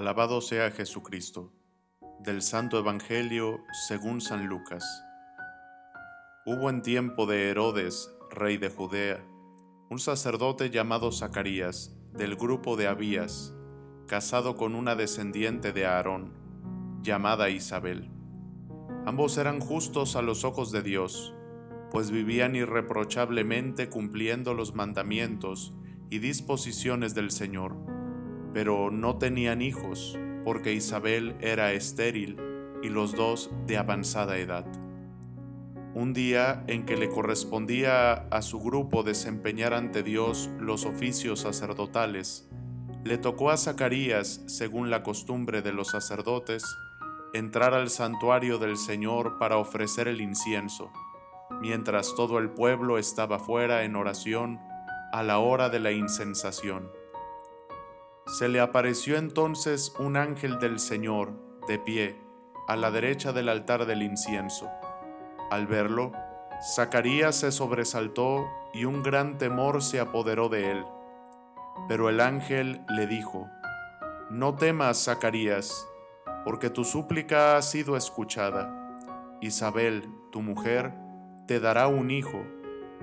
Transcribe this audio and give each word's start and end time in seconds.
Alabado 0.00 0.40
sea 0.40 0.70
Jesucristo. 0.70 1.52
Del 2.20 2.40
Santo 2.40 2.78
Evangelio 2.78 3.60
según 3.86 4.22
San 4.22 4.46
Lucas. 4.46 4.82
Hubo 6.46 6.70
en 6.70 6.80
tiempo 6.80 7.26
de 7.26 7.50
Herodes, 7.50 8.10
rey 8.30 8.56
de 8.56 8.70
Judea, 8.70 9.22
un 9.90 9.98
sacerdote 9.98 10.70
llamado 10.70 11.12
Zacarías, 11.12 11.94
del 12.14 12.34
grupo 12.36 12.78
de 12.78 12.88
Abías, 12.88 13.52
casado 14.08 14.56
con 14.56 14.74
una 14.74 14.96
descendiente 14.96 15.74
de 15.74 15.84
Aarón, 15.84 16.32
llamada 17.02 17.50
Isabel. 17.50 18.10
Ambos 19.04 19.36
eran 19.36 19.60
justos 19.60 20.16
a 20.16 20.22
los 20.22 20.44
ojos 20.44 20.72
de 20.72 20.80
Dios, 20.80 21.34
pues 21.90 22.10
vivían 22.10 22.56
irreprochablemente 22.56 23.90
cumpliendo 23.90 24.54
los 24.54 24.74
mandamientos 24.74 25.74
y 26.08 26.20
disposiciones 26.20 27.14
del 27.14 27.30
Señor, 27.30 27.99
pero 28.52 28.90
no 28.90 29.18
tenían 29.18 29.62
hijos, 29.62 30.18
porque 30.44 30.72
Isabel 30.72 31.36
era 31.40 31.72
estéril 31.72 32.36
y 32.82 32.88
los 32.88 33.14
dos 33.14 33.50
de 33.66 33.78
avanzada 33.78 34.38
edad. 34.38 34.66
Un 35.94 36.12
día 36.12 36.62
en 36.68 36.86
que 36.86 36.96
le 36.96 37.08
correspondía 37.08 38.12
a 38.12 38.42
su 38.42 38.60
grupo 38.60 39.02
desempeñar 39.02 39.74
ante 39.74 40.02
Dios 40.02 40.48
los 40.58 40.84
oficios 40.84 41.40
sacerdotales, 41.40 42.48
le 43.04 43.18
tocó 43.18 43.50
a 43.50 43.56
Zacarías, 43.56 44.42
según 44.46 44.90
la 44.90 45.02
costumbre 45.02 45.62
de 45.62 45.72
los 45.72 45.88
sacerdotes, 45.88 46.62
entrar 47.32 47.74
al 47.74 47.90
santuario 47.90 48.58
del 48.58 48.76
Señor 48.76 49.38
para 49.38 49.56
ofrecer 49.56 50.06
el 50.06 50.20
incienso, 50.20 50.92
mientras 51.60 52.14
todo 52.14 52.38
el 52.38 52.50
pueblo 52.50 52.98
estaba 52.98 53.38
fuera 53.38 53.84
en 53.84 53.96
oración 53.96 54.60
a 55.12 55.22
la 55.22 55.38
hora 55.38 55.70
de 55.70 55.80
la 55.80 55.92
incensación. 55.92 56.90
Se 58.26 58.48
le 58.48 58.60
apareció 58.60 59.16
entonces 59.16 59.94
un 59.98 60.16
ángel 60.16 60.58
del 60.58 60.78
Señor, 60.78 61.32
de 61.66 61.78
pie, 61.78 62.20
a 62.68 62.76
la 62.76 62.90
derecha 62.90 63.32
del 63.32 63.48
altar 63.48 63.86
del 63.86 64.02
incienso. 64.02 64.70
Al 65.50 65.66
verlo, 65.66 66.12
Zacarías 66.62 67.36
se 67.36 67.50
sobresaltó 67.52 68.46
y 68.72 68.84
un 68.84 69.02
gran 69.02 69.38
temor 69.38 69.82
se 69.82 69.98
apoderó 69.98 70.48
de 70.48 70.70
él. 70.70 70.84
Pero 71.88 72.08
el 72.08 72.20
ángel 72.20 72.82
le 72.88 73.06
dijo, 73.06 73.48
No 74.30 74.54
temas, 74.54 75.04
Zacarías, 75.04 75.88
porque 76.44 76.70
tu 76.70 76.84
súplica 76.84 77.56
ha 77.56 77.62
sido 77.62 77.96
escuchada. 77.96 78.98
Isabel, 79.40 80.08
tu 80.30 80.42
mujer, 80.42 80.92
te 81.46 81.58
dará 81.58 81.88
un 81.88 82.10
hijo 82.10 82.44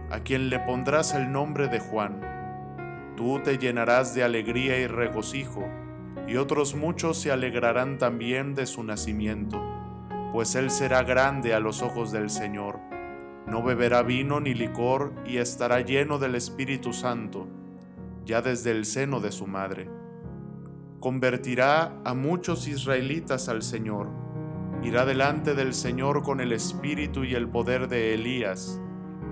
a 0.10 0.20
quien 0.20 0.50
le 0.50 0.60
pondrás 0.60 1.14
el 1.14 1.32
nombre 1.32 1.68
de 1.68 1.80
Juan. 1.80 2.37
Tú 3.18 3.40
te 3.40 3.58
llenarás 3.58 4.14
de 4.14 4.24
alegría 4.24 4.80
y 4.80 4.86
regocijo, 4.86 5.68
y 6.28 6.36
otros 6.36 6.76
muchos 6.76 7.18
se 7.18 7.32
alegrarán 7.32 7.98
también 7.98 8.54
de 8.54 8.68
su 8.68 8.84
nacimiento, 8.84 9.60
pues 10.32 10.54
él 10.54 10.70
será 10.70 11.02
grande 11.02 11.56
a 11.56 11.60
los 11.60 11.82
ojos 11.82 12.12
del 12.12 12.30
Señor. 12.30 12.80
No 13.48 13.64
beberá 13.64 14.04
vino 14.04 14.40
ni 14.40 14.54
licor 14.54 15.14
y 15.26 15.38
estará 15.38 15.82
lleno 15.82 16.20
del 16.20 16.36
Espíritu 16.36 16.94
Santo, 16.94 17.48
ya 18.24 18.44
desde 18.44 18.70
el 18.70 18.86
seno 18.86 19.20
de 19.20 19.32
su 19.32 19.48
madre. 19.48 19.90
Convertirá 21.00 22.00
a 22.06 22.14
muchos 22.14 22.68
israelitas 22.68 23.50
al 23.50 23.64
Señor. 23.64 24.10
Irá 24.84 25.06
delante 25.06 25.56
del 25.56 25.74
Señor 25.74 26.22
con 26.22 26.40
el 26.40 26.52
espíritu 26.52 27.24
y 27.24 27.34
el 27.34 27.50
poder 27.50 27.88
de 27.88 28.14
Elías 28.14 28.80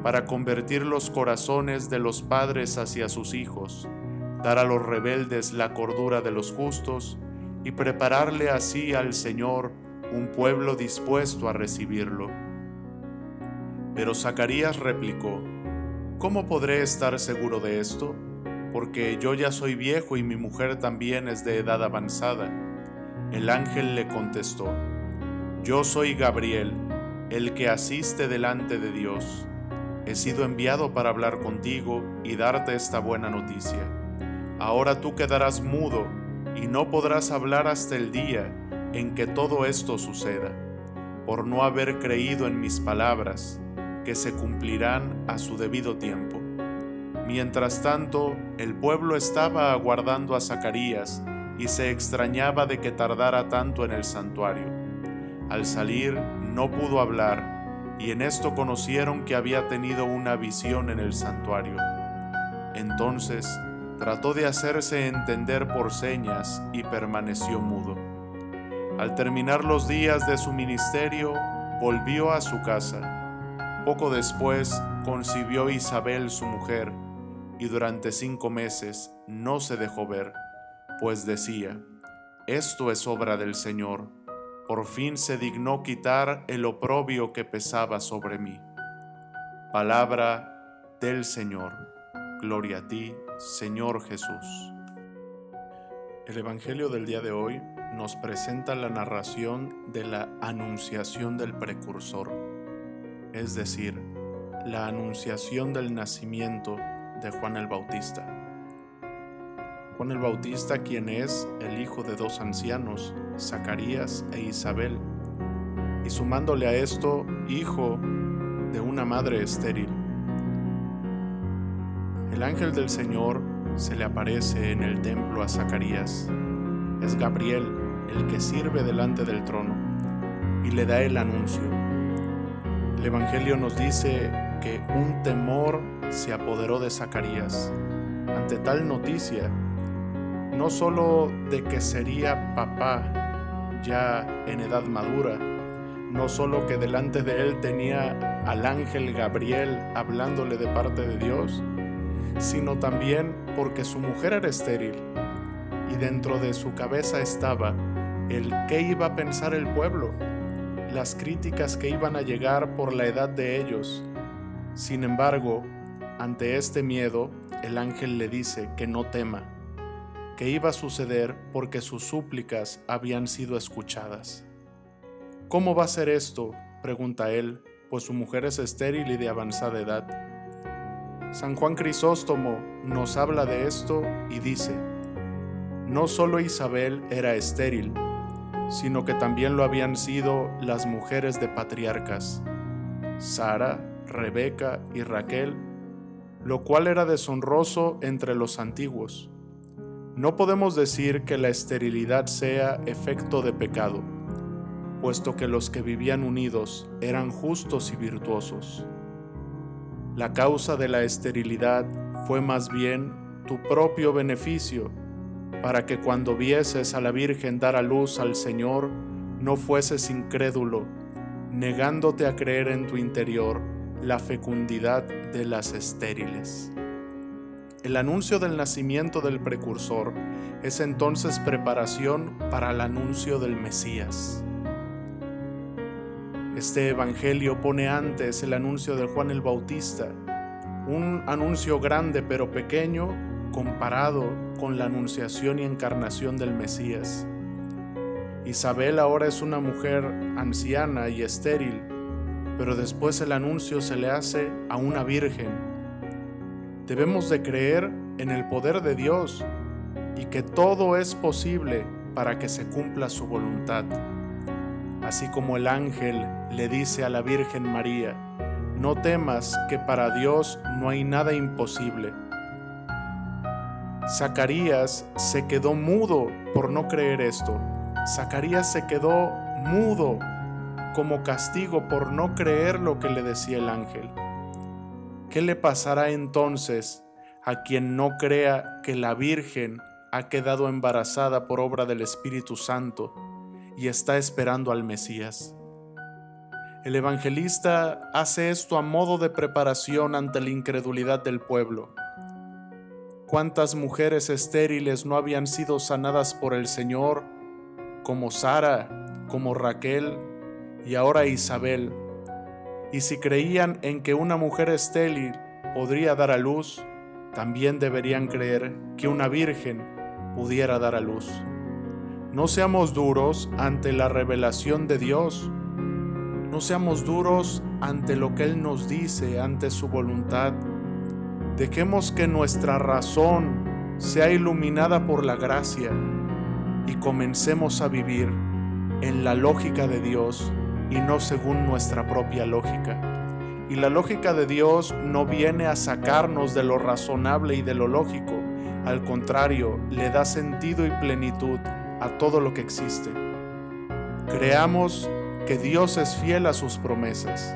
para 0.06 0.28
convertir 0.28 0.86
los 0.86 1.10
corazones 1.10 1.90
de 1.90 1.98
los 1.98 2.22
padres 2.22 2.78
hacia 2.78 3.10
sus 3.10 3.34
hijos, 3.34 3.90
dar 4.44 4.60
a 4.60 4.64
los 4.64 4.86
rebeldes 4.86 5.52
la 5.52 5.74
cordura 5.74 6.22
de 6.22 6.30
los 6.30 6.52
justos 6.52 7.18
y 7.64 7.72
prepararle 7.72 8.52
así 8.52 8.94
al 8.94 9.16
Señor 9.16 9.72
un 10.14 10.28
pueblo 10.28 10.76
dispuesto 10.76 11.50
a 11.50 11.54
recibirlo. 11.54 12.30
Pero 13.96 14.14
Zacarías 14.14 14.78
replicó, 14.78 15.44
¿Cómo 16.20 16.46
podré 16.46 16.84
estar 16.84 17.20
seguro 17.20 17.60
de 17.60 17.80
esto? 17.80 18.14
Porque 18.74 19.18
yo 19.20 19.34
ya 19.34 19.52
soy 19.52 19.74
viejo 19.74 20.18
y 20.18 20.22
mi 20.22 20.36
mujer 20.36 20.78
también 20.78 21.28
es 21.28 21.44
de 21.44 21.58
edad 21.58 21.84
avanzada. 21.84 22.52
El 23.32 23.50
ángel 23.50 23.96
le 23.96 24.08
contestó, 24.08 24.72
Yo 25.64 25.84
soy 25.84 26.14
Gabriel, 26.14 26.74
el 27.32 27.56
que 27.56 27.70
asiste 27.70 28.28
delante 28.28 28.78
de 28.78 28.92
Dios 28.92 29.48
he 30.06 30.16
sido 30.16 30.46
enviado 30.46 30.94
para 30.94 31.10
hablar 31.10 31.40
contigo 31.40 32.04
y 32.24 32.36
darte 32.36 32.76
esta 32.76 33.00
buena 33.00 33.30
noticia. 33.30 33.80
Ahora 34.60 35.02
tú 35.02 35.16
quedarás 35.16 35.62
mudo 35.62 36.08
y 36.56 36.68
no 36.68 36.90
podrás 36.90 37.32
hablar 37.32 37.68
hasta 37.68 37.96
el 37.96 38.12
día 38.12 38.54
en 38.94 39.16
que 39.16 39.28
todo 39.28 39.66
esto 39.66 39.98
suceda, 39.98 40.52
por 41.26 41.46
no 41.46 41.64
haber 41.64 42.00
creído 42.00 42.48
en 42.48 42.62
mis 42.62 42.80
palabras, 42.80 43.60
que 44.06 44.16
se 44.16 44.32
cumplirán 44.32 45.26
a 45.28 45.38
su 45.38 45.58
debido 45.58 45.98
tiempo. 45.98 46.40
Mientras 47.28 47.82
tanto, 47.82 48.36
el 48.60 48.76
pueblo 48.76 49.16
estaba 49.16 49.72
aguardando 49.72 50.36
a 50.36 50.42
Zacarías 50.42 51.24
y 51.58 51.68
se 51.68 51.90
extrañaba 51.90 52.68
de 52.68 52.80
que 52.80 52.92
tardara 52.92 53.50
tanto 53.50 53.84
en 53.84 53.92
el 53.92 54.04
santuario. 54.04 54.72
Al 55.50 55.66
salir, 55.66 56.14
no 56.14 56.70
pudo 56.70 57.00
hablar 57.00 57.55
y 58.00 58.12
en 58.12 58.22
esto 58.22 58.56
conocieron 58.56 59.26
que 59.26 59.36
había 59.36 59.68
tenido 59.68 60.06
una 60.06 60.36
visión 60.36 60.90
en 60.90 61.00
el 61.00 61.14
santuario. 61.14 61.78
Entonces 62.74 63.48
trató 63.98 64.34
de 64.34 64.46
hacerse 64.46 65.08
entender 65.08 65.68
por 65.68 65.94
señas 65.94 66.62
y 66.74 66.84
permaneció 66.84 67.60
mudo. 67.60 67.96
Al 69.00 69.16
terminar 69.16 69.64
los 69.64 69.88
días 69.88 70.28
de 70.28 70.38
su 70.38 70.52
ministerio, 70.52 71.34
volvió 71.80 72.32
a 72.32 72.42
su 72.42 72.62
casa. 72.62 73.84
Poco 73.86 74.10
después 74.10 74.82
concibió 75.04 75.70
Isabel 75.70 76.30
su 76.30 76.46
mujer, 76.46 76.92
y 77.60 77.68
durante 77.68 78.12
cinco 78.12 78.50
meses 78.50 79.12
no 79.28 79.60
se 79.60 79.78
dejó 79.78 80.08
ver, 80.08 80.34
pues 81.00 81.26
decía, 81.26 81.80
Esto 82.48 82.92
es 82.92 83.08
obra 83.08 83.38
del 83.38 83.56
Señor 83.56 84.10
por 84.68 84.86
fin 84.86 85.18
se 85.18 85.38
dignó 85.38 85.84
quitar 85.84 86.44
el 86.48 86.66
oprobio 86.66 87.34
que 87.34 87.46
pesaba 87.46 88.00
sobre 88.00 88.40
mí. 88.40 88.60
Palabra 89.72 90.96
del 91.00 91.24
Señor. 91.24 91.74
Gloria 92.42 92.80
a 92.80 92.88
ti, 92.88 93.14
Señor 93.38 94.02
Jesús. 94.04 94.74
El 96.26 96.38
Evangelio 96.38 96.90
del 96.90 97.06
día 97.06 97.22
de 97.22 97.32
hoy 97.32 97.62
nos 97.94 98.16
presenta 98.16 98.74
la 98.76 98.90
narración 98.90 99.92
de 99.92 100.04
la 100.04 100.28
anunciación 100.42 101.38
del 101.38 101.54
precursor, 101.54 102.32
es 103.34 103.54
decir, 103.54 104.02
la 104.66 104.88
anunciación 104.88 105.74
del 105.74 105.94
nacimiento 105.94 106.78
de 107.22 107.32
Juan 107.32 107.56
el 107.58 107.68
Bautista. 107.68 108.35
Juan 109.98 110.12
el 110.12 110.20
Bautista, 110.20 110.80
quien 110.80 111.08
es 111.08 111.48
el 111.62 111.80
hijo 111.82 112.04
de 112.04 112.18
dos 112.18 112.42
ancianos, 112.42 113.14
Zacarías 113.40 114.26
e 114.34 114.42
Isabel, 114.42 115.00
y 116.06 116.10
sumándole 116.10 116.68
a 116.68 116.74
esto, 116.74 117.26
hijo 117.48 117.98
de 118.74 118.82
una 118.82 119.06
madre 119.06 119.42
estéril. 119.42 119.88
El 122.34 122.44
ángel 122.44 122.74
del 122.74 122.90
Señor 122.90 123.42
se 123.78 123.96
le 123.96 124.04
aparece 124.04 124.74
en 124.74 124.84
el 124.84 125.02
templo 125.02 125.42
a 125.42 125.48
Zacarías. 125.48 126.30
Es 127.02 127.16
Gabriel 127.16 127.66
el 128.14 128.28
que 128.28 128.42
sirve 128.42 128.84
delante 128.84 129.24
del 129.24 129.46
trono 129.46 129.76
y 130.66 130.72
le 130.72 130.86
da 130.86 131.02
el 131.04 131.16
anuncio. 131.16 131.64
El 132.98 133.06
Evangelio 133.06 133.56
nos 133.56 133.78
dice 133.78 134.30
que 134.62 134.82
un 134.94 135.24
temor 135.24 135.80
se 136.10 136.34
apoderó 136.34 136.80
de 136.80 136.90
Zacarías 136.90 137.72
ante 138.28 138.58
tal 138.58 138.86
noticia 138.86 139.50
no 140.58 140.70
solo 140.70 141.32
de 141.50 141.64
que 141.64 141.82
sería 141.82 142.56
papá 142.56 143.82
ya 143.84 144.26
en 144.48 144.62
edad 144.62 144.84
madura, 144.84 145.38
no 145.38 146.30
solo 146.30 146.66
que 146.66 146.78
delante 146.78 147.24
de 147.24 147.42
él 147.42 147.60
tenía 147.60 148.42
al 148.46 148.66
ángel 148.66 149.14
Gabriel 149.14 149.80
hablándole 149.96 150.58
de 150.58 150.68
parte 150.68 151.06
de 151.06 151.18
Dios, 151.18 151.62
sino 152.40 152.80
también 152.80 153.36
porque 153.56 153.84
su 153.84 154.00
mujer 154.00 154.34
era 154.34 154.48
estéril 154.48 154.96
y 155.92 155.98
dentro 155.98 156.40
de 156.40 156.54
su 156.54 156.74
cabeza 156.74 157.22
estaba 157.22 157.76
el 158.30 158.54
qué 158.68 158.82
iba 158.82 159.08
a 159.08 159.16
pensar 159.16 159.54
el 159.54 159.68
pueblo, 159.68 160.12
las 160.94 161.16
críticas 161.16 161.76
que 161.76 161.90
iban 161.90 162.16
a 162.16 162.22
llegar 162.22 162.76
por 162.76 162.94
la 162.94 163.06
edad 163.06 163.28
de 163.30 163.60
ellos. 163.62 164.04
Sin 164.74 165.04
embargo, 165.04 165.64
ante 166.18 166.56
este 166.56 166.82
miedo, 166.82 167.30
el 167.62 167.78
ángel 167.78 168.18
le 168.18 168.30
dice 168.30 168.70
que 168.78 168.88
no 168.88 169.06
tema 169.06 169.55
que 170.36 170.50
iba 170.50 170.70
a 170.70 170.74
suceder 170.74 171.36
porque 171.52 171.82
sus 171.82 172.04
súplicas 172.04 172.82
habían 172.88 173.28
sido 173.28 173.58
escuchadas. 173.58 174.46
¿Cómo 175.48 175.76
va 175.76 175.86
a 175.86 175.88
ser 175.88 176.10
esto? 176.10 176.52
pregunta 176.82 177.32
él, 177.32 177.64
pues 177.90 178.04
su 178.04 178.14
mujer 178.14 178.46
es 178.46 178.60
estéril 178.60 179.10
y 179.10 179.18
de 179.18 179.30
avanzada 179.30 179.80
edad. 179.80 181.32
San 181.32 181.56
Juan 181.56 181.76
Crisóstomo 181.76 182.60
nos 182.84 183.18
habla 183.18 183.46
de 183.46 183.68
esto 183.68 184.04
y 184.30 184.40
dice, 184.40 184.76
no 185.88 186.08
solo 186.08 186.40
Isabel 186.40 187.04
era 187.10 187.36
estéril, 187.36 187.94
sino 188.70 189.06
que 189.06 189.14
también 189.14 189.58
lo 189.58 189.64
habían 189.64 189.96
sido 189.96 190.50
las 190.62 190.86
mujeres 190.86 191.40
de 191.40 191.48
patriarcas, 191.48 192.42
Sara, 193.18 193.80
Rebeca 194.08 194.82
y 194.94 195.04
Raquel, 195.04 195.56
lo 196.44 196.62
cual 196.62 196.88
era 196.88 197.06
deshonroso 197.06 197.98
entre 198.02 198.36
los 198.36 198.60
antiguos. 198.60 199.30
No 200.16 200.38
podemos 200.38 200.76
decir 200.76 201.24
que 201.24 201.38
la 201.38 201.50
esterilidad 201.50 202.28
sea 202.28 202.80
efecto 202.86 203.42
de 203.42 203.52
pecado, 203.52 204.02
puesto 205.02 205.36
que 205.36 205.50
los 205.50 205.70
que 205.70 205.82
vivían 205.82 206.24
unidos 206.24 206.90
eran 207.02 207.32
justos 207.32 207.92
y 207.92 207.98
virtuosos. 207.98 208.86
La 210.16 210.32
causa 210.32 210.78
de 210.78 210.88
la 210.88 211.04
esterilidad 211.04 211.86
fue 212.28 212.40
más 212.40 212.70
bien 212.70 213.12
tu 213.46 213.62
propio 213.64 214.14
beneficio, 214.14 214.90
para 215.62 215.86
que 215.86 216.00
cuando 216.00 216.38
vieses 216.38 216.94
a 216.94 217.02
la 217.02 217.12
Virgen 217.12 217.60
dar 217.60 217.76
a 217.76 217.82
luz 217.82 218.18
al 218.18 218.36
Señor, 218.36 218.90
no 219.42 219.58
fueses 219.58 220.10
incrédulo, 220.10 220.86
negándote 221.52 222.26
a 222.26 222.38
creer 222.38 222.70
en 222.70 222.88
tu 222.88 222.96
interior 222.96 223.60
la 224.02 224.20
fecundidad 224.20 225.04
de 225.04 225.44
las 225.44 225.74
estériles. 225.74 226.72
El 227.86 227.98
anuncio 227.98 228.40
del 228.40 228.58
nacimiento 228.58 229.22
del 229.22 229.40
precursor 229.40 230.12
es 230.64 230.80
entonces 230.80 231.38
preparación 231.38 232.36
para 232.50 232.72
el 232.72 232.82
anuncio 232.82 233.38
del 233.38 233.56
Mesías. 233.56 234.44
Este 236.58 236.90
Evangelio 236.90 237.62
pone 237.62 237.88
antes 237.88 238.42
el 238.42 238.54
anuncio 238.54 238.96
de 238.96 239.06
Juan 239.06 239.30
el 239.30 239.42
Bautista, 239.42 240.08
un 240.88 241.22
anuncio 241.28 241.80
grande 241.80 242.24
pero 242.24 242.50
pequeño 242.50 243.52
comparado 243.52 244.32
con 244.60 244.80
la 244.80 244.86
anunciación 244.86 245.60
y 245.60 245.62
encarnación 245.62 246.38
del 246.38 246.56
Mesías. 246.56 247.28
Isabel 248.46 248.98
ahora 248.98 249.28
es 249.28 249.44
una 249.44 249.60
mujer 249.60 250.06
anciana 250.38 251.10
y 251.10 251.22
estéril, 251.22 251.84
pero 252.58 252.76
después 252.76 253.22
el 253.22 253.32
anuncio 253.32 253.80
se 253.80 253.96
le 253.96 254.10
hace 254.10 254.50
a 254.70 254.76
una 254.76 255.04
virgen. 255.04 255.75
Debemos 256.88 257.32
de 257.32 257.42
creer 257.42 257.92
en 258.20 258.30
el 258.30 258.48
poder 258.48 258.84
de 258.84 258.94
Dios 258.94 259.44
y 260.16 260.26
que 260.26 260.44
todo 260.44 260.98
es 260.98 261.16
posible 261.16 261.84
para 262.14 262.38
que 262.38 262.48
se 262.48 262.68
cumpla 262.68 263.10
su 263.10 263.26
voluntad. 263.26 263.86
Así 265.02 265.28
como 265.30 265.58
el 265.58 265.68
ángel 265.68 266.28
le 266.52 266.70
dice 266.70 267.04
a 267.04 267.10
la 267.10 267.24
Virgen 267.24 267.64
María, 267.64 268.14
no 268.78 268.94
temas 268.94 269.58
que 269.68 269.80
para 269.80 270.14
Dios 270.14 270.60
no 270.80 270.90
hay 270.90 271.04
nada 271.04 271.34
imposible. 271.34 272.14
Zacarías 274.08 275.08
se 275.16 275.48
quedó 275.48 275.74
mudo 275.74 276.28
por 276.54 276.70
no 276.70 276.88
creer 276.88 277.20
esto. 277.20 277.60
Zacarías 278.16 278.72
se 278.72 278.86
quedó 278.86 279.32
mudo 279.66 280.20
como 280.94 281.24
castigo 281.24 281.88
por 281.88 282.12
no 282.12 282.36
creer 282.36 282.80
lo 282.80 283.00
que 283.00 283.10
le 283.10 283.24
decía 283.24 283.58
el 283.58 283.70
ángel. 283.70 284.08
¿Qué 285.30 285.42
le 285.42 285.56
pasará 285.56 286.10
entonces 286.10 287.04
a 287.44 287.64
quien 287.64 287.96
no 287.96 288.18
crea 288.18 288.82
que 288.84 288.96
la 288.96 289.14
Virgen 289.14 289.82
ha 290.12 290.30
quedado 290.30 290.70
embarazada 290.70 291.46
por 291.46 291.60
obra 291.60 291.86
del 291.86 292.02
Espíritu 292.02 292.56
Santo 292.56 293.14
y 293.78 293.88
está 293.88 294.18
esperando 294.18 294.72
al 294.72 294.84
Mesías? 294.84 295.56
El 296.86 296.96
evangelista 296.96 298.10
hace 298.14 298.52
esto 298.52 298.78
a 298.78 298.82
modo 298.82 299.18
de 299.18 299.30
preparación 299.30 300.14
ante 300.14 300.40
la 300.40 300.52
incredulidad 300.52 301.24
del 301.24 301.40
pueblo. 301.40 301.96
¿Cuántas 303.28 303.74
mujeres 303.74 304.30
estériles 304.30 305.06
no 305.06 305.16
habían 305.16 305.48
sido 305.48 305.80
sanadas 305.80 306.36
por 306.36 306.54
el 306.54 306.68
Señor, 306.68 307.24
como 308.04 308.30
Sara, 308.30 309.26
como 309.28 309.56
Raquel, 309.56 310.18
y 310.86 310.96
ahora 310.96 311.26
Isabel. 311.26 311.92
Y 312.96 313.02
si 313.02 313.18
creían 313.18 313.78
en 313.82 314.02
que 314.02 314.14
una 314.14 314.38
mujer 314.38 314.70
estéril 314.70 315.34
podría 315.74 316.16
dar 316.16 316.32
a 316.32 316.38
luz, 316.38 316.82
también 317.34 317.78
deberían 317.78 318.28
creer 318.28 318.74
que 318.96 319.10
una 319.10 319.28
virgen 319.28 319.84
pudiera 320.34 320.80
dar 320.80 320.96
a 320.96 321.02
luz. 321.02 321.30
No 322.32 322.48
seamos 322.48 322.94
duros 322.94 323.50
ante 323.58 323.92
la 323.92 324.08
revelación 324.08 324.88
de 324.88 324.98
Dios. 324.98 325.52
No 326.50 326.62
seamos 326.62 327.04
duros 327.04 327.62
ante 327.82 328.16
lo 328.16 328.34
que 328.34 328.46
Él 328.46 328.62
nos 328.62 328.88
dice, 328.88 329.42
ante 329.42 329.72
su 329.72 329.90
voluntad. 329.90 330.54
Dejemos 331.58 332.14
que 332.14 332.30
nuestra 332.30 332.80
razón 332.80 333.66
sea 333.98 334.32
iluminada 334.32 335.06
por 335.06 335.26
la 335.26 335.36
gracia 335.36 335.92
y 336.88 336.96
comencemos 336.96 337.82
a 337.82 337.90
vivir 337.90 338.30
en 339.02 339.26
la 339.26 339.36
lógica 339.36 339.86
de 339.86 340.00
Dios 340.00 340.50
y 340.90 341.00
no 341.00 341.20
según 341.20 341.66
nuestra 341.66 342.08
propia 342.08 342.46
lógica. 342.46 343.00
Y 343.70 343.76
la 343.76 343.90
lógica 343.90 344.34
de 344.34 344.46
Dios 344.46 344.94
no 345.04 345.26
viene 345.26 345.66
a 345.66 345.76
sacarnos 345.76 346.54
de 346.54 346.64
lo 346.64 346.78
razonable 346.78 347.56
y 347.56 347.62
de 347.62 347.74
lo 347.74 347.88
lógico, 347.88 348.34
al 348.86 349.04
contrario, 349.04 349.80
le 349.90 350.10
da 350.12 350.26
sentido 350.26 350.86
y 350.86 350.92
plenitud 350.92 351.60
a 352.00 352.18
todo 352.20 352.40
lo 352.40 352.54
que 352.54 352.62
existe. 352.62 353.10
Creamos 354.30 355.10
que 355.48 355.58
Dios 355.58 355.98
es 355.98 356.16
fiel 356.16 356.46
a 356.46 356.54
sus 356.54 356.78
promesas 356.78 357.56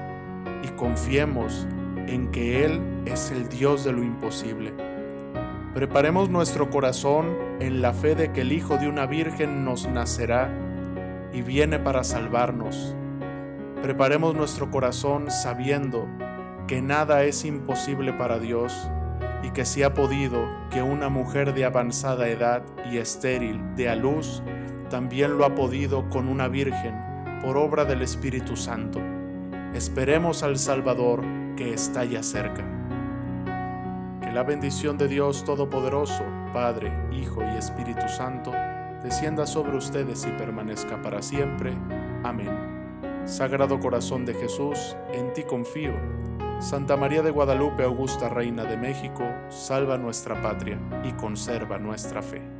y 0.63 0.69
confiemos 0.69 1.67
en 2.07 2.31
que 2.31 2.65
Él 2.65 2.81
es 3.05 3.29
el 3.29 3.47
Dios 3.49 3.83
de 3.83 3.91
lo 3.91 4.03
imposible. 4.03 4.73
Preparemos 5.73 6.29
nuestro 6.29 6.71
corazón 6.71 7.37
en 7.59 7.83
la 7.83 7.93
fe 7.93 8.15
de 8.15 8.31
que 8.31 8.41
el 8.41 8.51
Hijo 8.51 8.77
de 8.77 8.87
una 8.87 9.05
Virgen 9.05 9.63
nos 9.63 9.87
nacerá 9.87 10.49
y 11.31 11.43
viene 11.43 11.77
para 11.77 12.03
salvarnos 12.03 12.95
Preparemos 13.81 14.35
nuestro 14.35 14.69
corazón 14.69 15.31
sabiendo 15.31 16.07
que 16.67 16.81
nada 16.81 17.23
es 17.23 17.45
imposible 17.45 18.12
para 18.13 18.38
Dios 18.38 18.89
y 19.41 19.51
que 19.51 19.63
si 19.63 19.83
ha 19.83 19.93
podido 19.93 20.45
que 20.69 20.81
una 20.81 21.07
mujer 21.07 21.53
de 21.53 21.63
avanzada 21.63 22.27
edad 22.27 22.62
y 22.91 22.98
estéril 22.98 23.62
dé 23.75 23.89
a 23.89 23.95
luz, 23.95 24.43
también 24.89 25.38
lo 25.38 25.45
ha 25.45 25.55
podido 25.55 26.09
con 26.09 26.27
una 26.27 26.48
virgen 26.50 26.93
por 27.41 27.57
obra 27.57 27.86
del 27.86 28.01
Espíritu 28.01 28.57
Santo. 28.57 29.00
Esperemos 29.74 30.43
al 30.43 30.57
Salvador 30.57 31.24
que 31.55 31.74
está 31.74 32.03
ya 32.03 32.21
cerca. 32.21 32.63
Que 34.21 34.31
la 34.31 34.43
bendición 34.43 34.98
de 34.98 35.07
Dios 35.07 35.45
Todopoderoso, 35.45 36.24
Padre, 36.51 36.91
Hijo 37.12 37.41
y 37.43 37.57
Espíritu 37.57 38.09
Santo, 38.09 38.51
descienda 39.03 39.48
sobre 39.48 39.77
ustedes 39.77 40.25
y 40.25 40.31
permanezca 40.31 41.01
para 41.01 41.21
siempre. 41.21 41.74
Amén. 42.24 42.78
Sagrado 43.29 43.79
Corazón 43.79 44.25
de 44.25 44.33
Jesús, 44.33 44.98
en 45.13 45.31
ti 45.33 45.43
confío. 45.43 45.93
Santa 46.59 46.98
María 46.98 47.21
de 47.21 47.29
Guadalupe, 47.29 47.83
Augusta 47.83 48.27
Reina 48.27 48.63
de 48.63 48.75
México, 48.75 49.24
salva 49.50 50.00
nuestra 50.00 50.41
patria 50.41 50.79
y 51.03 51.12
conserva 51.12 51.77
nuestra 51.77 52.24
fe. 52.24 52.59